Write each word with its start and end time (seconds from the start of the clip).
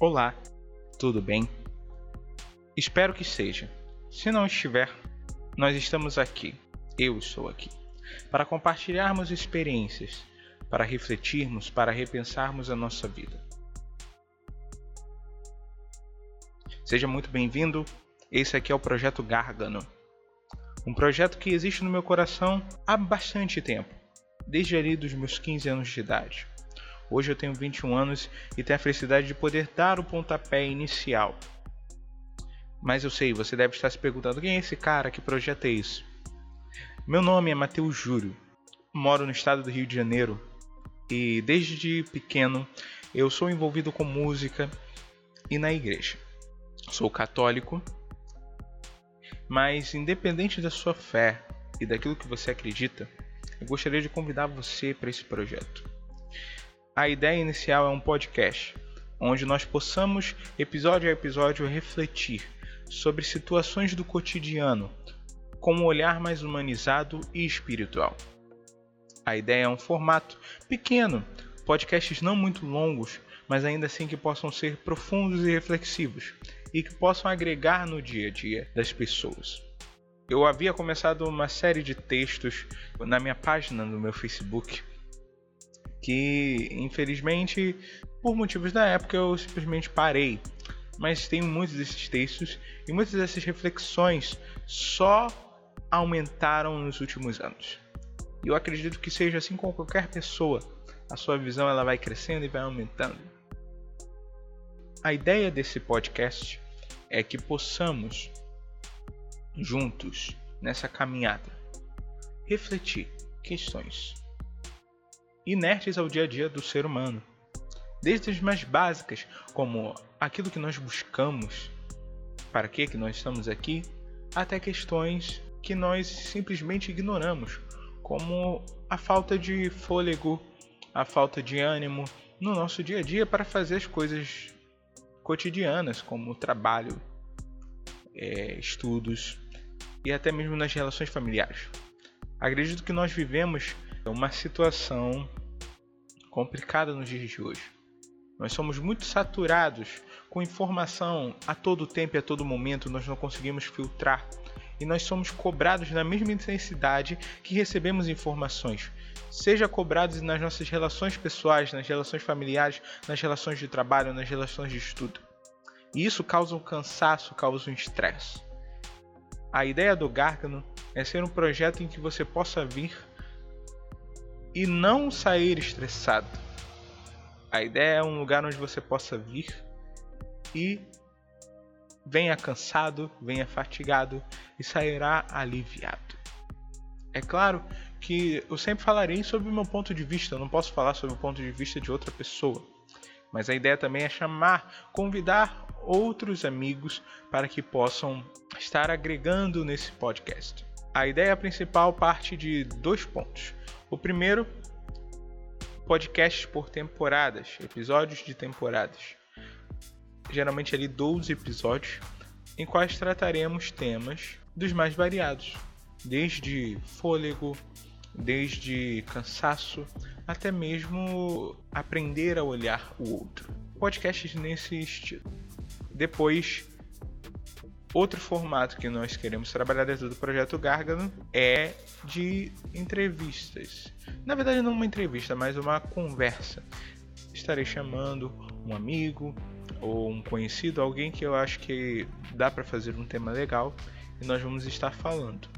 Olá, 0.00 0.32
tudo 0.96 1.20
bem? 1.20 1.48
Espero 2.76 3.12
que 3.12 3.24
seja. 3.24 3.68
Se 4.08 4.30
não 4.30 4.46
estiver, 4.46 4.88
nós 5.56 5.74
estamos 5.74 6.18
aqui, 6.18 6.54
eu 6.96 7.18
estou 7.18 7.48
aqui, 7.48 7.68
para 8.30 8.44
compartilharmos 8.44 9.32
experiências, 9.32 10.22
para 10.70 10.84
refletirmos, 10.84 11.68
para 11.68 11.90
repensarmos 11.90 12.70
a 12.70 12.76
nossa 12.76 13.08
vida. 13.08 13.44
Seja 16.84 17.08
muito 17.08 17.28
bem-vindo. 17.28 17.84
Esse 18.30 18.56
aqui 18.56 18.70
é 18.70 18.74
o 18.76 18.78
projeto 18.78 19.20
Gárgano. 19.20 19.84
Um 20.86 20.94
projeto 20.94 21.38
que 21.38 21.50
existe 21.50 21.82
no 21.82 21.90
meu 21.90 22.04
coração 22.04 22.64
há 22.86 22.96
bastante 22.96 23.60
tempo, 23.60 23.92
desde 24.46 24.76
ali 24.76 24.96
dos 24.96 25.12
meus 25.12 25.40
15 25.40 25.68
anos 25.68 25.88
de 25.88 25.98
idade. 25.98 26.47
Hoje 27.10 27.32
eu 27.32 27.36
tenho 27.36 27.54
21 27.54 27.96
anos 27.96 28.30
e 28.56 28.62
tenho 28.62 28.76
a 28.76 28.80
felicidade 28.80 29.26
de 29.26 29.34
poder 29.34 29.68
dar 29.74 29.98
o 29.98 30.04
pontapé 30.04 30.66
inicial. 30.66 31.38
Mas 32.82 33.02
eu 33.02 33.10
sei, 33.10 33.32
você 33.32 33.56
deve 33.56 33.74
estar 33.74 33.90
se 33.90 33.98
perguntando 33.98 34.40
quem 34.40 34.56
é 34.56 34.58
esse 34.58 34.76
cara, 34.76 35.10
que 35.10 35.20
projeto 35.20 35.64
é 35.64 35.70
isso? 35.70 36.04
Meu 37.06 37.22
nome 37.22 37.50
é 37.50 37.54
Matheus 37.54 37.96
Júlio, 37.96 38.36
moro 38.92 39.24
no 39.24 39.32
estado 39.32 39.62
do 39.62 39.70
Rio 39.70 39.86
de 39.86 39.96
Janeiro 39.96 40.40
e 41.10 41.40
desde 41.42 42.04
pequeno 42.12 42.68
eu 43.14 43.30
sou 43.30 43.48
envolvido 43.48 43.90
com 43.90 44.04
música 44.04 44.70
e 45.50 45.58
na 45.58 45.72
igreja. 45.72 46.18
Sou 46.90 47.10
católico, 47.10 47.82
mas 49.48 49.94
independente 49.94 50.60
da 50.60 50.70
sua 50.70 50.94
fé 50.94 51.42
e 51.80 51.86
daquilo 51.86 52.16
que 52.16 52.28
você 52.28 52.50
acredita, 52.50 53.08
eu 53.60 53.66
gostaria 53.66 54.02
de 54.02 54.08
convidar 54.08 54.46
você 54.46 54.92
para 54.92 55.10
esse 55.10 55.24
projeto. 55.24 55.97
A 56.98 57.08
ideia 57.08 57.40
inicial 57.40 57.86
é 57.86 57.90
um 57.90 58.00
podcast, 58.00 58.74
onde 59.20 59.46
nós 59.46 59.64
possamos, 59.64 60.34
episódio 60.58 61.08
a 61.08 61.12
episódio, 61.12 61.64
refletir 61.64 62.42
sobre 62.90 63.24
situações 63.24 63.94
do 63.94 64.04
cotidiano 64.04 64.90
com 65.60 65.76
um 65.76 65.84
olhar 65.84 66.18
mais 66.18 66.42
humanizado 66.42 67.20
e 67.32 67.46
espiritual. 67.46 68.16
A 69.24 69.36
ideia 69.36 69.66
é 69.66 69.68
um 69.68 69.78
formato 69.78 70.40
pequeno, 70.68 71.24
podcasts 71.64 72.20
não 72.20 72.34
muito 72.34 72.66
longos, 72.66 73.20
mas 73.46 73.64
ainda 73.64 73.86
assim 73.86 74.08
que 74.08 74.16
possam 74.16 74.50
ser 74.50 74.78
profundos 74.78 75.46
e 75.46 75.52
reflexivos 75.52 76.34
e 76.74 76.82
que 76.82 76.96
possam 76.96 77.30
agregar 77.30 77.86
no 77.86 78.02
dia 78.02 78.26
a 78.26 78.32
dia 78.32 78.68
das 78.74 78.92
pessoas. 78.92 79.62
Eu 80.28 80.44
havia 80.44 80.74
começado 80.74 81.28
uma 81.28 81.46
série 81.46 81.84
de 81.84 81.94
textos 81.94 82.66
na 82.98 83.20
minha 83.20 83.36
página 83.36 83.84
no 83.84 84.00
meu 84.00 84.12
Facebook 84.12 84.82
que 86.00 86.68
infelizmente 86.72 87.74
por 88.22 88.34
motivos 88.34 88.72
da 88.72 88.86
época 88.86 89.16
eu 89.16 89.36
simplesmente 89.36 89.88
parei. 89.88 90.40
Mas 90.98 91.28
tenho 91.28 91.46
muitos 91.46 91.76
desses 91.76 92.08
textos 92.08 92.58
e 92.86 92.92
muitas 92.92 93.14
dessas 93.14 93.44
reflexões 93.44 94.38
só 94.66 95.28
aumentaram 95.90 96.78
nos 96.78 97.00
últimos 97.00 97.40
anos. 97.40 97.78
E 98.44 98.48
eu 98.48 98.54
acredito 98.54 98.98
que 98.98 99.10
seja 99.10 99.38
assim 99.38 99.56
com 99.56 99.72
qualquer 99.72 100.08
pessoa. 100.08 100.60
A 101.10 101.16
sua 101.16 101.38
visão 101.38 101.68
ela 101.68 101.84
vai 101.84 101.96
crescendo 101.96 102.44
e 102.44 102.48
vai 102.48 102.62
aumentando. 102.62 103.18
A 105.02 105.12
ideia 105.12 105.50
desse 105.50 105.78
podcast 105.78 106.60
é 107.08 107.22
que 107.22 107.38
possamos 107.38 108.30
juntos 109.56 110.36
nessa 110.60 110.88
caminhada 110.88 111.50
refletir 112.46 113.08
questões 113.42 114.14
inertes 115.52 115.96
ao 115.96 116.08
dia 116.08 116.24
a 116.24 116.26
dia 116.26 116.48
do 116.48 116.60
ser 116.60 116.84
humano. 116.84 117.22
Desde 118.02 118.30
as 118.30 118.40
mais 118.40 118.62
básicas, 118.64 119.26
como 119.54 119.94
aquilo 120.20 120.50
que 120.50 120.58
nós 120.58 120.76
buscamos, 120.76 121.70
para 122.52 122.68
que, 122.68 122.86
que 122.86 122.96
nós 122.96 123.16
estamos 123.16 123.48
aqui, 123.48 123.82
até 124.34 124.60
questões 124.60 125.42
que 125.62 125.74
nós 125.74 126.06
simplesmente 126.06 126.90
ignoramos, 126.90 127.58
como 128.02 128.64
a 128.88 128.98
falta 128.98 129.38
de 129.38 129.70
fôlego, 129.70 130.40
a 130.94 131.04
falta 131.04 131.42
de 131.42 131.58
ânimo 131.58 132.04
no 132.40 132.54
nosso 132.54 132.82
dia 132.82 132.98
a 132.98 133.02
dia 133.02 133.26
para 133.26 133.44
fazer 133.44 133.76
as 133.76 133.86
coisas 133.86 134.54
cotidianas, 135.22 136.00
como 136.00 136.34
trabalho, 136.34 137.00
é, 138.14 138.58
estudos 138.58 139.38
e 140.04 140.12
até 140.12 140.30
mesmo 140.30 140.56
nas 140.56 140.72
relações 140.72 141.08
familiares. 141.08 141.68
Acredito 142.38 142.84
que 142.84 142.92
nós 142.92 143.12
vivemos 143.12 143.74
uma 144.04 144.30
situação 144.30 145.28
complicada 146.38 146.94
nos 146.94 147.08
dias 147.08 147.28
de 147.28 147.42
hoje. 147.42 147.62
Nós 148.38 148.52
somos 148.52 148.78
muito 148.78 149.04
saturados 149.04 150.00
com 150.30 150.40
informação 150.40 151.34
a 151.44 151.52
todo 151.52 151.84
tempo 151.84 152.14
e 152.14 152.18
a 152.20 152.22
todo 152.22 152.44
momento, 152.44 152.88
nós 152.88 153.04
não 153.08 153.16
conseguimos 153.16 153.64
filtrar. 153.64 154.24
E 154.78 154.86
nós 154.86 155.02
somos 155.02 155.32
cobrados 155.32 155.90
na 155.90 156.04
mesma 156.04 156.30
intensidade 156.30 157.18
que 157.42 157.56
recebemos 157.56 158.06
informações. 158.08 158.92
Seja 159.28 159.66
cobrados 159.66 160.22
nas 160.22 160.40
nossas 160.40 160.70
relações 160.70 161.16
pessoais, 161.16 161.72
nas 161.72 161.88
relações 161.88 162.22
familiares, 162.22 162.80
nas 163.08 163.20
relações 163.20 163.58
de 163.58 163.66
trabalho, 163.66 164.14
nas 164.14 164.28
relações 164.28 164.70
de 164.70 164.78
estudo. 164.78 165.18
E 165.92 166.04
isso 166.04 166.22
causa 166.22 166.54
um 166.54 166.60
cansaço, 166.60 167.34
causa 167.34 167.68
um 167.68 167.74
estresse. 167.74 168.40
A 169.52 169.64
ideia 169.64 169.96
do 169.96 170.08
Gárgano 170.08 170.64
é 170.94 171.02
ser 171.02 171.24
um 171.24 171.28
projeto 171.28 171.82
em 171.82 171.88
que 171.88 171.98
você 171.98 172.24
possa 172.24 172.64
vir 172.64 173.07
e 174.58 174.66
não 174.66 175.08
sair 175.08 175.56
estressado. 175.56 176.26
A 177.48 177.62
ideia 177.62 177.98
é 177.98 178.02
um 178.02 178.18
lugar 178.18 178.44
onde 178.44 178.56
você 178.56 178.80
possa 178.80 179.16
vir 179.16 179.54
e 180.52 180.80
venha 182.04 182.36
cansado, 182.36 183.08
venha 183.22 183.46
fatigado 183.46 184.20
e 184.58 184.64
sairá 184.64 185.24
aliviado. 185.30 186.18
É 187.14 187.20
claro 187.20 187.64
que 188.00 188.42
eu 188.50 188.58
sempre 188.58 188.82
falarei 188.82 189.22
sobre 189.22 189.48
o 189.48 189.52
meu 189.52 189.64
ponto 189.64 189.94
de 189.94 190.02
vista, 190.02 190.34
eu 190.34 190.40
não 190.40 190.48
posso 190.48 190.72
falar 190.72 190.94
sobre 190.94 191.14
o 191.14 191.18
ponto 191.18 191.40
de 191.40 191.52
vista 191.52 191.80
de 191.80 191.92
outra 191.92 192.10
pessoa. 192.10 192.60
Mas 193.32 193.48
a 193.48 193.54
ideia 193.54 193.76
também 193.76 194.02
é 194.02 194.08
chamar, 194.08 194.90
convidar 194.92 195.68
outros 195.84 196.44
amigos 196.44 197.00
para 197.30 197.46
que 197.46 197.62
possam 197.62 198.24
estar 198.58 198.90
agregando 198.90 199.64
nesse 199.64 199.92
podcast. 199.92 200.67
A 200.98 201.06
ideia 201.06 201.36
principal 201.36 201.92
parte 201.92 202.36
de 202.36 202.64
dois 202.64 203.04
pontos. 203.04 203.54
O 203.88 203.96
primeiro, 203.96 204.44
podcasts 205.86 206.44
por 206.44 206.68
temporadas, 206.68 207.56
episódios 207.62 208.24
de 208.24 208.34
temporadas. 208.34 209.14
Geralmente 210.28 210.74
ali 210.74 210.88
12 210.88 211.32
episódios, 211.32 212.00
em 212.58 212.66
quais 212.66 212.98
trataremos 212.98 213.70
temas 213.70 214.38
dos 214.56 214.72
mais 214.72 214.92
variados, 214.92 215.54
desde 216.04 216.76
fôlego, 216.84 217.56
desde 218.12 219.02
cansaço, 219.02 219.86
até 220.26 220.50
mesmo 220.50 221.54
aprender 221.70 222.38
a 222.38 222.42
olhar 222.42 222.92
o 222.98 223.12
outro. 223.12 223.54
Podcasts 223.78 224.34
nesse 224.34 224.80
estilo. 224.80 225.22
Depois, 225.92 226.66
Outro 227.94 228.20
formato 228.20 228.76
que 228.76 228.88
nós 228.88 229.16
queremos 229.16 229.50
trabalhar 229.50 229.84
dentro 229.84 230.08
do 230.10 230.16
projeto 230.16 230.58
Gárgano 230.58 231.10
é 231.32 231.72
de 232.04 232.52
entrevistas. 232.74 233.92
Na 234.26 234.34
verdade, 234.34 234.60
não 234.60 234.72
uma 234.72 234.84
entrevista, 234.84 235.34
mas 235.34 235.56
uma 235.56 235.80
conversa. 235.80 236.62
Estarei 237.32 237.64
chamando 237.64 238.30
um 238.66 238.74
amigo 238.74 239.34
ou 239.80 240.10
um 240.10 240.22
conhecido, 240.22 240.82
alguém 240.82 241.10
que 241.10 241.24
eu 241.24 241.34
acho 241.34 241.60
que 241.60 242.06
dá 242.34 242.50
para 242.50 242.62
fazer 242.62 242.94
um 242.94 243.06
tema 243.06 243.32
legal 243.32 243.74
e 244.20 244.26
nós 244.26 244.42
vamos 244.42 244.66
estar 244.66 244.92
falando. 244.92 245.48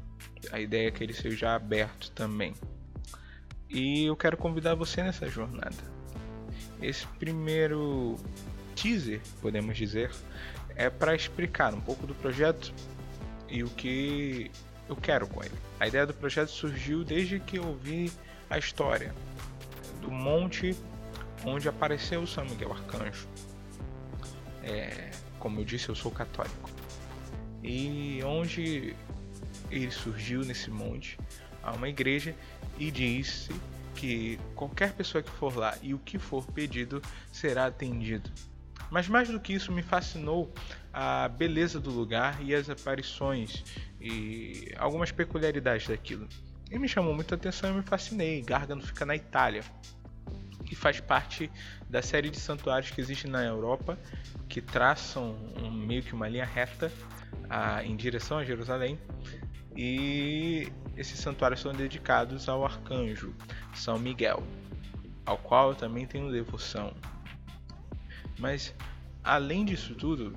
A 0.51 0.59
ideia 0.59 0.87
é 0.87 0.91
que 0.91 1.03
ele 1.03 1.13
seja 1.13 1.53
aberto 1.53 2.11
também. 2.11 2.53
E 3.69 4.05
eu 4.05 4.15
quero 4.15 4.37
convidar 4.37 4.75
você 4.75 5.03
nessa 5.03 5.27
jornada. 5.27 5.75
Esse 6.81 7.05
primeiro 7.19 8.15
teaser, 8.75 9.21
podemos 9.41 9.77
dizer, 9.77 10.11
é 10.75 10.89
para 10.89 11.15
explicar 11.15 11.73
um 11.73 11.81
pouco 11.81 12.05
do 12.05 12.13
projeto 12.15 12.73
e 13.49 13.63
o 13.63 13.69
que 13.69 14.51
eu 14.87 14.95
quero 14.95 15.27
com 15.27 15.43
ele. 15.43 15.55
A 15.79 15.87
ideia 15.87 16.05
do 16.05 16.13
projeto 16.13 16.49
surgiu 16.49 17.03
desde 17.03 17.39
que 17.39 17.57
eu 17.57 17.75
vi 17.75 18.11
a 18.49 18.57
história 18.57 19.13
do 20.01 20.11
monte 20.11 20.75
onde 21.45 21.67
apareceu 21.67 22.25
São 22.27 22.45
Miguel 22.45 22.71
Arcanjo. 22.71 23.27
É, 24.63 25.11
como 25.39 25.59
eu 25.59 25.65
disse, 25.65 25.89
eu 25.89 25.95
sou 25.95 26.11
católico. 26.11 26.69
E 27.63 28.19
onde 28.23 28.95
ele 29.69 29.91
surgiu 29.91 30.41
nesse 30.41 30.69
monte, 30.69 31.17
há 31.63 31.71
uma 31.71 31.89
igreja 31.89 32.35
e 32.77 32.91
disse 32.91 33.51
que 33.95 34.39
qualquer 34.55 34.93
pessoa 34.93 35.21
que 35.21 35.29
for 35.29 35.55
lá 35.55 35.77
e 35.81 35.93
o 35.93 35.99
que 35.99 36.17
for 36.17 36.45
pedido 36.45 37.01
será 37.31 37.67
atendido. 37.67 38.31
Mas 38.91 39.07
mais 39.07 39.29
do 39.29 39.39
que 39.39 39.53
isso, 39.53 39.71
me 39.71 39.81
fascinou 39.81 40.53
a 40.91 41.29
beleza 41.29 41.79
do 41.79 41.89
lugar 41.89 42.43
e 42.43 42.53
as 42.53 42.69
aparições 42.69 43.63
e 44.01 44.73
algumas 44.77 45.11
peculiaridades 45.11 45.87
daquilo. 45.87 46.27
E 46.69 46.77
me 46.77 46.89
chamou 46.89 47.13
muita 47.13 47.35
atenção 47.35 47.71
e 47.71 47.73
me 47.73 47.83
fascinei. 47.83 48.41
Gargano 48.41 48.81
fica 48.81 49.05
na 49.05 49.15
Itália. 49.15 49.63
que 50.65 50.75
faz 50.75 50.99
parte 51.01 51.51
da 51.89 52.01
série 52.01 52.29
de 52.29 52.39
santuários 52.39 52.91
que 52.91 53.01
existe 53.01 53.27
na 53.27 53.43
Europa, 53.43 53.97
que 54.47 54.61
traçam 54.61 55.35
um, 55.57 55.69
meio 55.71 56.03
que 56.03 56.13
uma 56.13 56.29
linha 56.29 56.45
reta 56.45 56.91
a, 57.49 57.83
em 57.83 57.95
direção 57.95 58.37
a 58.37 58.45
Jerusalém. 58.45 58.97
E 59.75 60.71
esses 60.97 61.19
santuários 61.19 61.61
são 61.61 61.73
dedicados 61.73 62.47
ao 62.49 62.63
arcanjo 62.63 63.33
São 63.73 63.97
Miguel, 63.97 64.43
ao 65.25 65.37
qual 65.37 65.69
eu 65.69 65.75
também 65.75 66.05
tenho 66.05 66.31
devoção. 66.31 66.93
Mas 68.37 68.73
além 69.23 69.65
disso 69.65 69.95
tudo, 69.95 70.35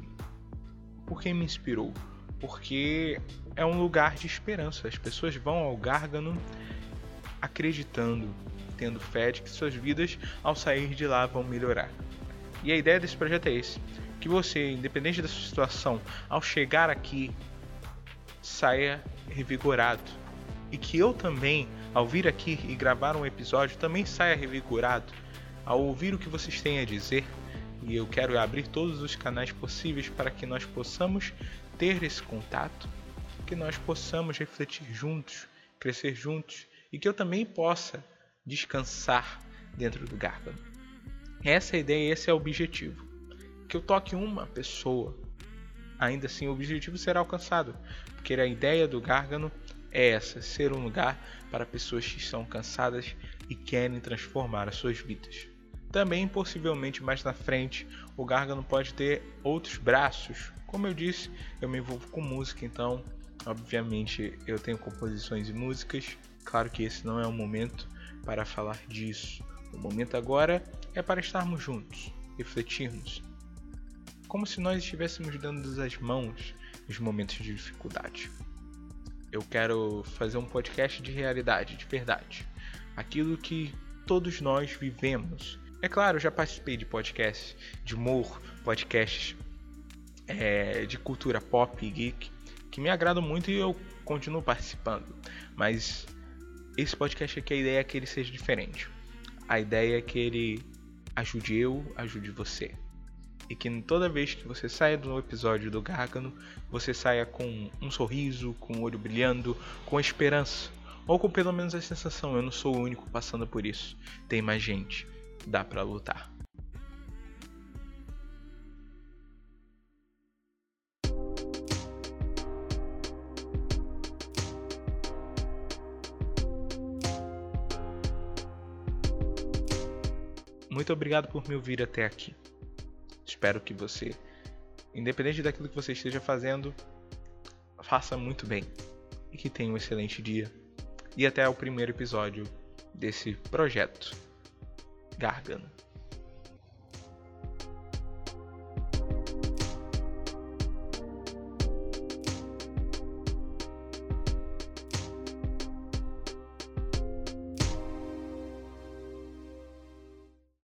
por 1.07 1.21
que 1.21 1.33
me 1.33 1.45
inspirou? 1.45 1.93
Porque 2.41 3.21
é 3.57 3.65
um 3.65 3.81
lugar 3.81 4.15
de 4.15 4.27
esperança. 4.27 4.89
As 4.89 4.99
pessoas 4.99 5.37
vão 5.37 5.57
ao 5.57 5.77
Gárgano 5.77 6.37
acreditando, 7.41 8.29
tendo 8.77 8.99
fé 8.99 9.31
de 9.31 9.43
que 9.43 9.51
suas 9.51 9.75
vidas 9.75 10.19
ao 10.43 10.55
sair 10.55 10.95
de 10.95 11.07
lá 11.07 11.27
vão 11.27 11.45
melhorar. 11.45 11.91
E 12.63 12.73
a 12.73 12.77
ideia 12.77 12.99
desse 12.99 13.17
projeto 13.17 13.47
é 13.47 13.53
esse: 13.53 13.79
que 14.21 14.29
você, 14.29 14.73
independente 14.73 15.21
da 15.21 15.29
sua 15.29 15.47
situação, 15.47 16.01
ao 16.29 16.41
chegar 16.41 16.89
aqui, 16.89 17.31
saia 18.41 19.03
revigorado. 19.29 20.03
E 20.73 20.79
que 20.79 20.99
eu 20.99 21.13
também, 21.13 21.69
ao 21.93 22.07
vir 22.07 22.27
aqui 22.27 22.59
e 22.69 22.75
gravar 22.75 23.17
um 23.17 23.27
episódio, 23.27 23.77
também 23.77 24.05
saia 24.07 24.35
revigorado. 24.35 25.13
Ao 25.65 25.81
ouvir 25.81 26.15
o 26.15 26.19
que 26.19 26.29
vocês 26.29 26.61
têm 26.61 26.81
a 26.81 26.85
dizer, 26.85 27.25
e 27.87 27.97
eu 27.97 28.07
quero 28.07 28.39
abrir 28.39 28.67
todos 28.67 29.03
os 29.03 29.15
canais 29.15 29.53
possíveis 29.53 30.09
para 30.09 30.31
que 30.31 30.47
nós 30.47 30.65
possamos 30.65 31.33
ter 31.79 32.03
esse 32.03 32.23
contato, 32.23 32.89
que 33.47 33.55
nós 33.55 33.77
possamos 33.77 34.39
refletir 34.39 34.87
juntos, 34.93 35.47
crescer 35.79 36.15
juntos 36.15 36.67
e 36.91 36.99
que 36.99 37.07
eu 37.07 37.13
também 37.13 37.45
possa 37.45 38.03
descansar 38.45 39.41
dentro 39.77 40.07
do 40.07 40.17
Gárgano. 40.17 40.59
Essa 41.45 41.77
é 41.77 41.79
a 41.79 41.81
ideia, 41.81 42.13
esse 42.13 42.31
é 42.31 42.33
o 42.33 42.37
objetivo. 42.37 43.07
Que 43.69 43.77
eu 43.77 43.83
toque 43.83 44.17
uma 44.17 44.47
pessoa. 44.47 45.15
Ainda 45.99 46.27
assim, 46.27 46.49
o 46.49 46.53
objetivo 46.53 46.97
será 46.97 47.21
alcançado, 47.21 47.77
porque 48.15 48.35
a 48.35 48.47
ideia 48.47 48.89
do 48.89 49.01
Gárgano 49.01 49.53
é 49.91 50.09
essa: 50.09 50.41
ser 50.41 50.73
um 50.73 50.83
lugar 50.83 51.19
para 51.51 51.67
pessoas 51.67 52.07
que 52.07 52.19
estão 52.19 52.45
cansadas 52.45 53.15
e 53.49 53.55
querem 53.55 54.01
transformar 54.01 54.69
as 54.69 54.77
suas 54.77 54.99
vidas. 54.99 55.54
Também, 55.95 56.27
possivelmente 56.27 57.05
mais 57.05 57.23
na 57.23 57.33
frente, 57.33 57.87
o 58.17 58.25
Gárgano 58.25 58.65
pode 58.65 58.93
ter 58.93 59.23
outros 59.45 59.77
braços. 59.79 60.51
Como 60.67 60.89
eu 60.89 60.93
disse, 60.93 61.31
eu 61.61 61.69
me 61.69 61.79
envolvo 61.79 62.09
com 62.09 62.21
música, 62.21 62.67
então, 62.67 63.01
obviamente, 63.47 64.37
eu 64.45 64.59
tenho 64.59 64.77
composições 64.77 65.49
e 65.49 65.53
músicas. 65.53 66.19
Claro 66.43 66.69
que 66.69 66.83
esse 66.83 67.07
não 67.07 67.21
é 67.21 67.27
o 67.29 67.33
momento 67.33 67.89
para 68.25 68.45
falar 68.45 68.77
disso. 68.89 69.45
O 69.73 69.79
momento 69.79 70.17
agora 70.17 70.65
é 70.97 71.01
para 71.01 71.21
estarmos 71.21 71.63
juntos, 71.63 72.13
refletirmos, 72.37 73.23
como 74.27 74.45
se 74.49 74.61
nós 74.61 74.83
estivéssemos 74.83 75.39
dando 75.39 75.81
as 75.81 75.97
mãos 75.99 76.57
nos 76.89 76.99
momentos 76.99 77.37
de 77.37 77.55
dificuldade. 77.55 78.33
Eu 79.31 79.43
quero 79.43 80.03
fazer 80.03 80.39
um 80.39 80.45
podcast 80.45 81.01
de 81.01 81.13
realidade, 81.13 81.77
de 81.77 81.85
verdade. 81.85 82.45
Aquilo 82.97 83.39
que 83.39 83.73
todos 84.09 84.41
nós 84.41 84.73
vivemos 84.73 85.63
é 85.85 85.89
claro, 85.89 86.19
já 86.19 86.31
participei 86.31 86.79
de 86.79 86.87
podcasts 86.87 87.55
de 87.85 87.95
humor, 87.95 88.41
podcasts 88.65 89.37
é, 90.27 90.87
de 90.87 90.97
cultura 90.97 91.43
pop 91.43 91.85
e 91.85 91.91
geek, 91.91 92.31
que 92.71 92.81
me 92.81 92.89
agradam 92.89 93.23
muito 93.23 93.51
e 93.51 93.55
eu 93.57 93.77
continuo 94.03 94.43
participando. 94.43 95.15
Mas 95.55 96.07
esse 96.79 96.97
podcast 96.97 97.39
aqui, 97.39 97.53
a 97.53 97.57
ideia 97.59 97.81
é 97.81 97.85
que 97.85 97.99
ele 97.99 98.07
seja 98.07 98.33
diferente. 98.33 98.89
A 99.47 99.61
ideia 99.61 99.99
é 99.99 100.01
que 100.01 100.19
ele 100.19 100.63
ajude 101.15 101.55
eu, 101.55 101.85
ajude 101.97 102.31
você. 102.31 102.75
E 103.51 103.55
que 103.55 103.71
toda 103.83 104.09
vez 104.09 104.35
que 104.35 104.49
você 104.49 104.71
saia 104.71 104.97
do 104.97 105.19
episódio 105.19 105.71
do 105.71 105.83
Gargano, 105.83 106.35
você 106.71 106.95
saia 106.95 107.27
com 107.27 107.71
um 107.83 107.91
sorriso, 107.91 108.55
com 108.59 108.79
o 108.79 108.83
olho 108.85 108.99
brilhando, 108.99 109.55
com 109.85 110.01
esperança. 110.01 110.71
Ou 111.07 111.19
com 111.19 111.29
pelo 111.29 111.53
menos 111.53 111.75
a 111.75 111.83
sensação, 111.83 112.35
eu 112.35 112.41
não 112.41 112.51
sou 112.51 112.75
o 112.75 112.81
único 112.81 113.11
passando 113.11 113.47
por 113.47 113.67
isso. 113.67 113.99
Tem 114.27 114.41
mais 114.41 114.63
gente 114.63 115.07
dá 115.47 115.65
para 115.65 115.83
lutar. 115.83 116.35
Muito 130.75 130.93
obrigado 130.93 131.29
por 131.29 131.49
me 131.49 131.55
ouvir 131.55 131.81
até 131.81 132.05
aqui. 132.05 132.35
Espero 133.25 133.61
que 133.61 133.73
você, 133.73 134.13
independente 134.93 135.41
daquilo 135.41 135.69
que 135.69 135.75
você 135.75 135.93
esteja 135.93 136.21
fazendo, 136.21 136.75
faça 137.81 138.17
muito 138.17 138.45
bem 138.45 138.65
e 139.31 139.37
que 139.37 139.49
tenha 139.49 139.73
um 139.73 139.77
excelente 139.77 140.21
dia. 140.21 140.51
E 141.17 141.25
até 141.27 141.49
o 141.49 141.55
primeiro 141.55 141.93
episódio 141.93 142.45
desse 142.93 143.35
projeto. 143.53 144.24
Gargano. 145.19 145.69